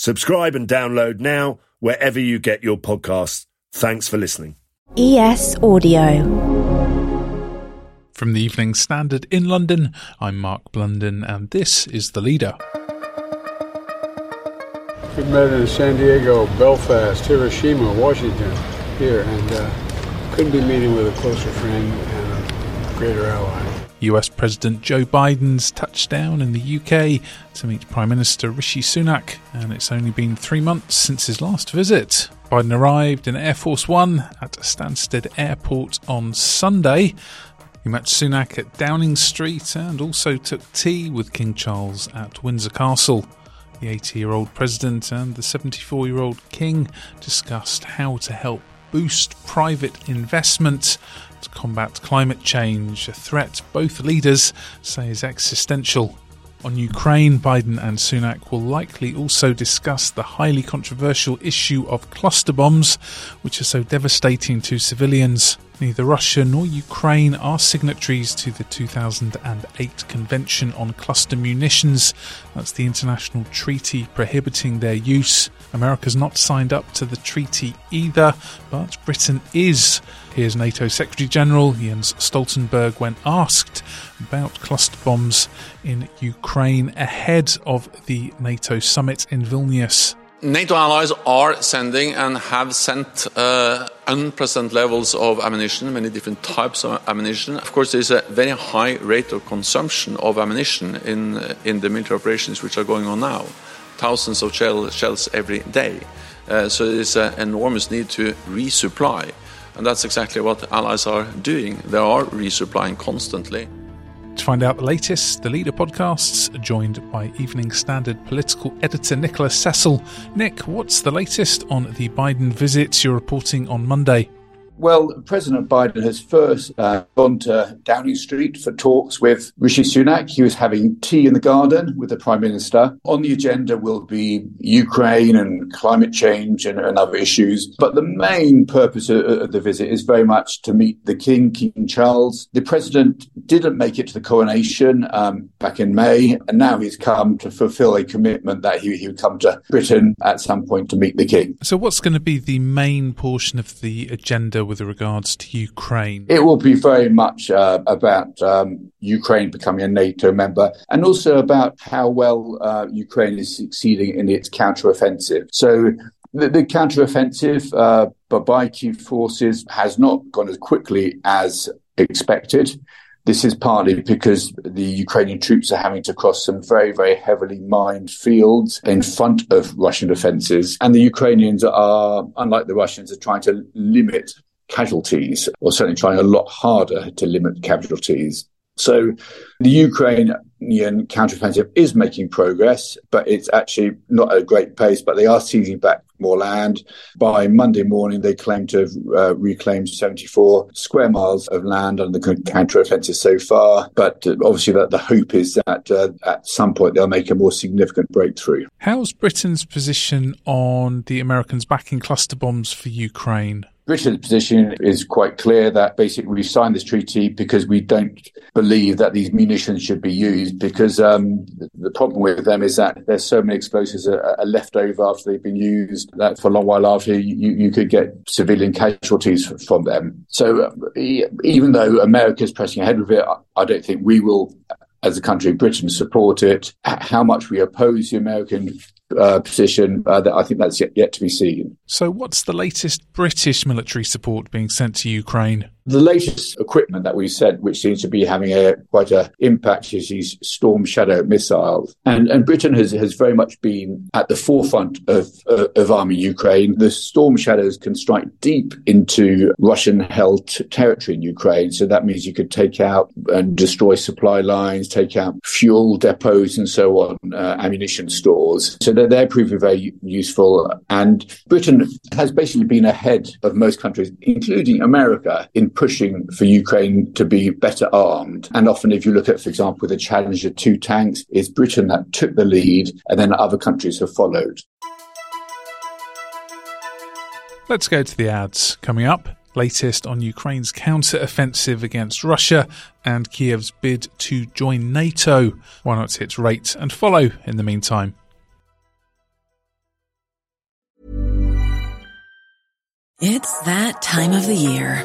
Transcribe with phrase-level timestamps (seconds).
[0.00, 3.44] Subscribe and download now wherever you get your podcasts.
[3.70, 4.56] Thanks for listening.
[4.96, 6.24] ES Audio.
[8.14, 12.54] From the Evening Standard in London, I'm Mark Blunden, and this is The Leader.
[15.18, 18.56] We met in San Diego, Belfast, Hiroshima, Washington,
[18.96, 19.70] here, and uh,
[20.32, 23.69] couldn't be meeting with a closer friend and a greater ally.
[24.00, 27.20] US President Joe Biden's touchdown in the UK
[27.54, 31.70] to meet Prime Minister Rishi Sunak, and it's only been three months since his last
[31.70, 32.28] visit.
[32.50, 37.14] Biden arrived in Air Force One at Stansted Airport on Sunday.
[37.84, 42.70] He met Sunak at Downing Street and also took tea with King Charles at Windsor
[42.70, 43.26] Castle.
[43.80, 46.88] The 80 year old president and the 74 year old king
[47.20, 50.98] discussed how to help boost private investment
[51.42, 54.52] to combat climate change, a threat both leaders
[54.82, 56.18] say is existential.
[56.62, 62.52] On Ukraine, Biden and Sunak will likely also discuss the highly controversial issue of cluster
[62.52, 62.96] bombs,
[63.40, 65.56] which are so devastating to civilians.
[65.80, 72.12] Neither Russia nor Ukraine are signatories to the 2008 Convention on Cluster Munitions.
[72.54, 75.48] That's the international treaty prohibiting their use.
[75.72, 78.34] America's not signed up to the treaty either,
[78.70, 80.02] but Britain is.
[80.34, 83.82] Here's NATO Secretary General Jens Stoltenberg when asked
[84.20, 85.48] about cluster bombs
[85.82, 90.14] in Ukraine ahead of the NATO summit in Vilnius.
[90.42, 96.84] NATO allies are sending and have sent uh, unprecedented levels of ammunition, many different types
[96.84, 97.56] of ammunition.
[97.56, 102.18] Of course, there's a very high rate of consumption of ammunition in in the military
[102.20, 103.46] operations which are going on now,
[103.98, 106.00] thousands of shell, shells every day.
[106.48, 109.30] Uh, so there's an enormous need to resupply,
[109.76, 111.82] and that's exactly what the allies are doing.
[111.86, 113.68] They are resupplying constantly.
[114.40, 119.54] To find out the latest, the Leader podcasts joined by Evening Standard political editor Nicholas
[119.54, 120.02] Cecil.
[120.34, 124.30] Nick, what's the latest on the Biden visits you're reporting on Monday?
[124.80, 130.30] Well, President Biden has first uh, gone to Downing Street for talks with Rishi Sunak.
[130.30, 132.96] He was having tea in the garden with the Prime Minister.
[133.04, 137.66] On the agenda will be Ukraine and climate change and, and other issues.
[137.78, 141.50] But the main purpose of, of, the visit is very much to meet the King,
[141.50, 142.48] King Charles.
[142.54, 146.96] The President didn't make it to the coronation um, back in May, and now he's
[146.96, 150.88] come to fulfill a commitment that he, he would come to Britain at some point
[150.88, 151.58] to meet the King.
[151.62, 154.69] So, what's going to be the main portion of the agenda?
[154.70, 156.26] With regards to Ukraine?
[156.28, 161.38] It will be very much uh, about um, Ukraine becoming a NATO member and also
[161.38, 165.48] about how well uh, Ukraine is succeeding in its counteroffensive.
[165.50, 165.90] So
[166.32, 172.80] the, the counteroffensive uh, by Kyiv forces has not gone as quickly as expected.
[173.24, 177.58] This is partly because the Ukrainian troops are having to cross some very, very heavily
[177.58, 180.78] mined fields in front of Russian defences.
[180.80, 184.32] And the Ukrainians are, unlike the Russians, are trying to limit
[184.70, 188.48] casualties, or certainly trying a lot harder to limit casualties.
[188.80, 189.12] So
[189.60, 190.36] the Ukrainian
[191.06, 195.02] counteroffensive is making progress, but it's actually not at a great pace.
[195.02, 196.82] But they are seizing back more land.
[197.16, 202.18] By Monday morning, they claim to have uh, reclaimed 74 square miles of land under
[202.18, 203.90] the counteroffensive so far.
[203.94, 207.34] But uh, obviously, that the hope is that uh, at some point they'll make a
[207.34, 208.66] more significant breakthrough.
[208.78, 213.66] How's Britain's position on the Americans backing cluster bombs for Ukraine?
[213.86, 218.20] Britain's position is quite clear that basically we signed this treaty because we don't
[218.54, 223.06] believe that these munitions should be used because um, the problem with them is that
[223.06, 226.50] there's so many explosives are, are, left over after they've been used that for a
[226.50, 230.24] long while after you, you could get civilian casualties from them.
[230.28, 230.70] So uh,
[231.42, 233.24] even though America is pressing ahead with it,
[233.56, 234.54] I don't think we will
[235.02, 236.74] as a country, Britain, support it.
[236.84, 238.78] How much we oppose the American
[239.18, 241.76] uh, position, uh, that I think that's yet, yet to be seen.
[241.86, 245.70] So, what's the latest British military support being sent to Ukraine?
[245.86, 249.92] The latest equipment that we sent, which seems to be having a quite a impact,
[249.94, 254.36] is these Storm Shadow missiles, and and Britain has has very much been at the
[254.36, 256.76] forefront of uh, of army Ukraine.
[256.78, 262.34] The Storm Shadows can strike deep into Russian-held territory in Ukraine, so that means you
[262.34, 267.56] could take out and destroy supply lines, take out fuel depots, and so on, uh,
[267.58, 268.76] ammunition stores.
[268.82, 274.12] So they're, they're proving very useful, and Britain has basically been ahead of most countries,
[274.20, 278.48] including America, in pushing for Ukraine to be better armed.
[278.54, 282.12] And often, if you look at, for example, the Challenger 2 tanks, it's Britain that
[282.12, 284.60] took the lead, and then other countries have followed.
[287.68, 288.76] Let's go to the ads.
[288.82, 292.66] Coming up, latest on Ukraine's counter-offensive against Russia
[293.04, 295.52] and Kiev's bid to join NATO.
[295.84, 298.14] Why not hit rate and follow in the meantime?
[303.22, 305.04] It's that time of the year.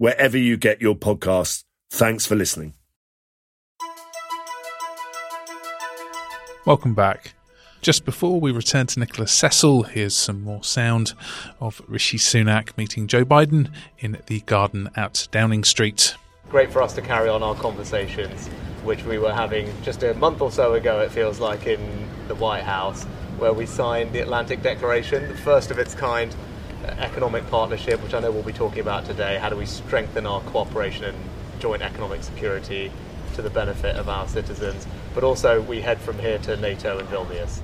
[0.00, 1.62] wherever you get your podcasts.
[1.90, 2.72] Thanks for listening.
[6.64, 7.34] Welcome back.
[7.82, 11.12] Just before we return to Nicholas Cecil, here's some more sound
[11.60, 16.14] of Rishi Sunak meeting Joe Biden in the garden at Downing Street.
[16.48, 18.48] Great for us to carry on our conversations,
[18.84, 22.34] which we were having just a month or so ago, it feels like, in the
[22.36, 23.04] White House,
[23.36, 26.34] where we signed the Atlantic Declaration, the first of its kind
[26.84, 29.38] economic partnership, which I know we'll be talking about today.
[29.38, 31.16] How do we strengthen our cooperation and
[31.58, 32.90] joint economic security
[33.34, 34.86] to the benefit of our citizens?
[35.14, 37.60] But also, we head from here to NATO and Vilnius.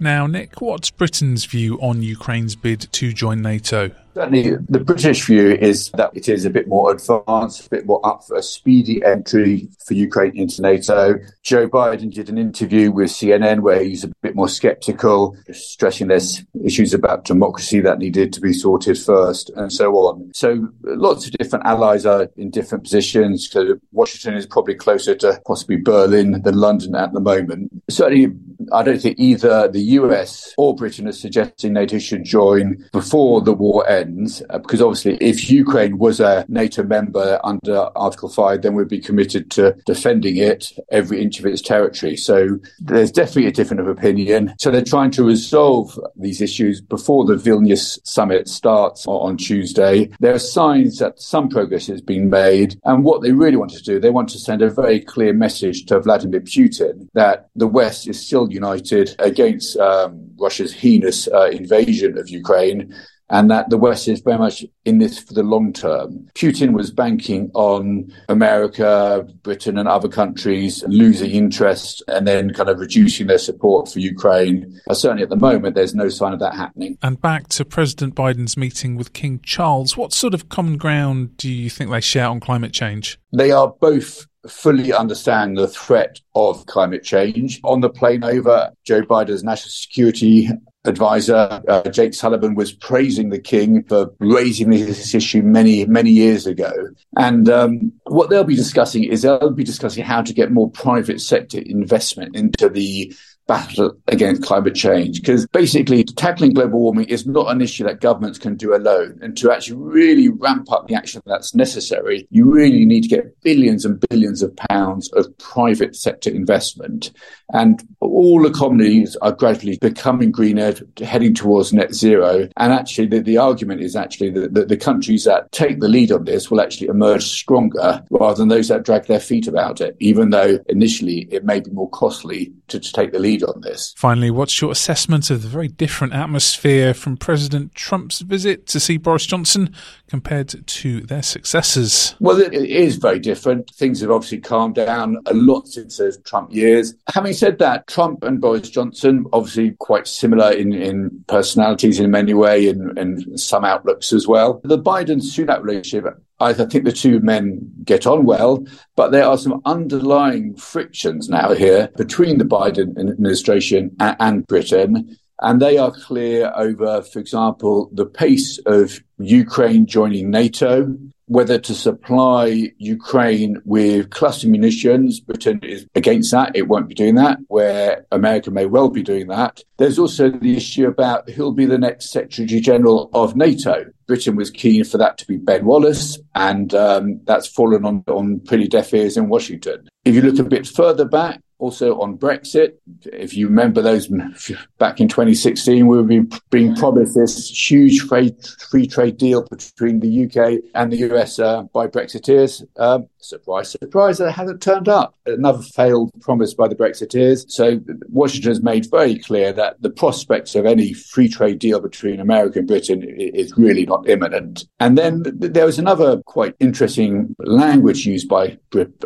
[0.00, 3.92] Now, Nick, what's Britain's view on Ukraine's bid to join NATO?
[4.14, 8.00] Certainly, the British view is that it is a bit more advanced, a bit more
[8.06, 11.18] up for a speedy entry for Ukraine into NATO.
[11.42, 16.44] Joe Biden did an interview with CNN where he's a bit more sceptical, stressing there's
[16.64, 20.30] issues about democracy that needed to be sorted first, and so on.
[20.32, 23.50] So, lots of different allies are in different positions.
[23.50, 27.72] So, Washington is probably closer to possibly Berlin than London at the moment.
[27.90, 28.32] Certainly,
[28.72, 33.52] I don't think either the US or Britain are suggesting NATO should join before the
[33.52, 38.74] war ends uh, because obviously, if Ukraine was a NATO member under Article 5, then
[38.74, 42.16] we'd be committed to defending it, every inch of its territory.
[42.16, 44.54] So there's definitely a difference of opinion.
[44.58, 50.10] So they're trying to resolve these issues before the Vilnius summit starts on Tuesday.
[50.20, 52.80] There are signs that some progress has been made.
[52.84, 55.84] And what they really want to do, they want to send a very clear message
[55.86, 62.16] to Vladimir Putin that the West is still united against um, Russia's heinous uh, invasion
[62.18, 62.94] of Ukraine
[63.30, 66.28] and that the West is very much in this for the long term.
[66.34, 72.78] Putin was banking on America, Britain, and other countries losing interest and then kind of
[72.78, 74.80] reducing their support for Ukraine.
[74.86, 76.98] But certainly at the moment, there's no sign of that happening.
[77.02, 81.50] And back to President Biden's meeting with King Charles, what sort of common ground do
[81.50, 83.18] you think they share on climate change?
[83.32, 87.60] They are both fully understand the threat of climate change.
[87.64, 90.50] On the plane over, Joe Biden's national security
[90.84, 96.46] advisor, uh, Jake Sullivan, was praising the king for raising this issue many, many years
[96.46, 96.72] ago.
[97.16, 101.20] And um, what they'll be discussing is they'll be discussing how to get more private
[101.20, 103.14] sector investment into the
[103.46, 105.20] battle against climate change.
[105.20, 109.18] Because basically, tackling global warming is not an issue that governments can do alone.
[109.22, 113.40] And to actually really ramp up the action that's necessary, you really need to get
[113.42, 117.12] billions and billions of pounds of private sector investment.
[117.52, 122.48] And all economies are gradually becoming greener, heading towards net zero.
[122.56, 126.12] And actually, the, the argument is actually that the, the countries that take the lead
[126.12, 129.96] on this will actually emerge stronger rather than those that drag their feet about it,
[130.00, 133.60] even though initially it may be more costly to, to take the lead lead on
[133.60, 133.94] this.
[133.96, 138.96] Finally, what's your assessment of the very different atmosphere from President Trump's visit to see
[138.96, 139.74] Boris Johnson
[140.08, 142.14] compared to their successors?
[142.20, 143.70] Well, it is very different.
[143.74, 146.94] Things have obviously calmed down a lot since those Trump years.
[147.12, 152.34] Having said that, Trump and Boris Johnson, obviously quite similar in, in personalities in many
[152.34, 154.60] ways and, and some outlooks as well.
[154.64, 156.04] The Biden Sunak relationship
[156.40, 158.64] I think the two men get on well,
[158.96, 165.16] but there are some underlying frictions now here between the Biden administration and, Britain.
[165.40, 171.74] And they are clear over, for example, the pace of Ukraine joining NATO, whether to
[171.74, 175.20] supply Ukraine with cluster munitions.
[175.20, 176.54] Britain is against that.
[176.54, 179.62] It won't be doing that, where America may well be doing that.
[179.78, 183.86] There's also the issue about who'll be the next Secretary General of NATO.
[184.06, 188.40] Britain was keen for that to be Ben Wallace, and um, that's fallen on, on
[188.40, 189.88] pretty deaf ears in Washington.
[190.04, 192.74] If you look a bit further back, also on Brexit.
[193.04, 194.06] If you remember those
[194.78, 198.36] back in 2016, we were being promised this huge free,
[198.70, 202.62] free trade deal between the UK and the US uh, by Brexiteers.
[202.78, 205.14] Um, surprise, surprise, that it hasn't turned up.
[205.26, 207.50] Another failed promise by the Brexiteers.
[207.50, 212.20] So Washington has made very clear that the prospects of any free trade deal between
[212.20, 214.66] America and Britain is really not imminent.
[214.80, 218.58] And then there was another quite interesting language used by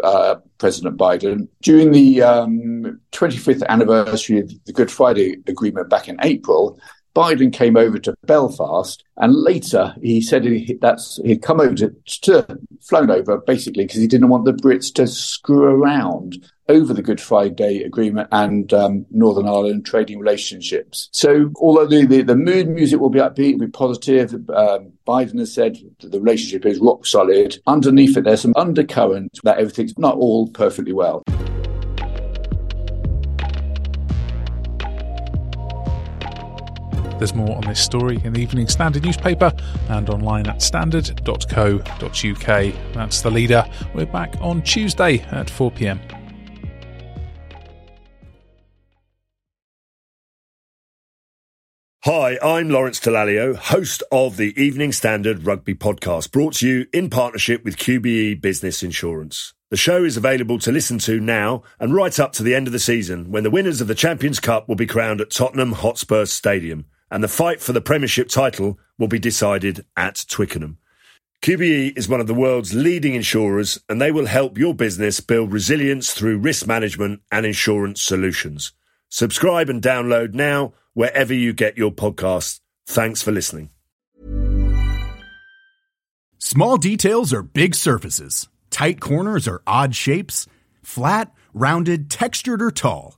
[0.02, 1.48] uh, President Biden.
[1.62, 6.78] During the um, 25th anniversary of the Good Friday Agreement back in April,
[7.18, 11.92] Biden came over to Belfast, and later he said he, that's he'd come over to,
[12.22, 17.02] to flown over basically because he didn't want the Brits to screw around over the
[17.02, 21.08] Good Friday Agreement and um, Northern Ireland trading relationships.
[21.10, 25.40] So, although the, the, the mood music will be upbeat, will be positive, um, Biden
[25.40, 27.58] has said that the relationship is rock solid.
[27.66, 31.24] Underneath it, there's some undercurrent that everything's not all perfectly well.
[37.18, 39.52] There's more on this story in the Evening Standard newspaper
[39.88, 41.84] and online at standard.co.uk.
[42.94, 43.64] That's the leader.
[43.92, 46.00] We're back on Tuesday at 4 pm.
[52.04, 57.10] Hi, I'm Lawrence Dallaglio, host of the Evening Standard Rugby Podcast, brought to you in
[57.10, 59.52] partnership with QBE Business Insurance.
[59.70, 62.72] The show is available to listen to now and right up to the end of
[62.72, 66.24] the season when the winners of the Champions Cup will be crowned at Tottenham Hotspur
[66.24, 70.78] Stadium and the fight for the Premiership title will be decided at Twickenham.
[71.42, 75.52] QBE is one of the world's leading insurers and they will help your business build
[75.52, 78.72] resilience through risk management and insurance solutions.
[79.08, 82.60] Subscribe and download now wherever you get your podcasts.
[82.86, 83.70] Thanks for listening.
[86.38, 90.46] Small details are big surfaces, tight corners are odd shapes,
[90.82, 93.17] flat, rounded, textured, or tall.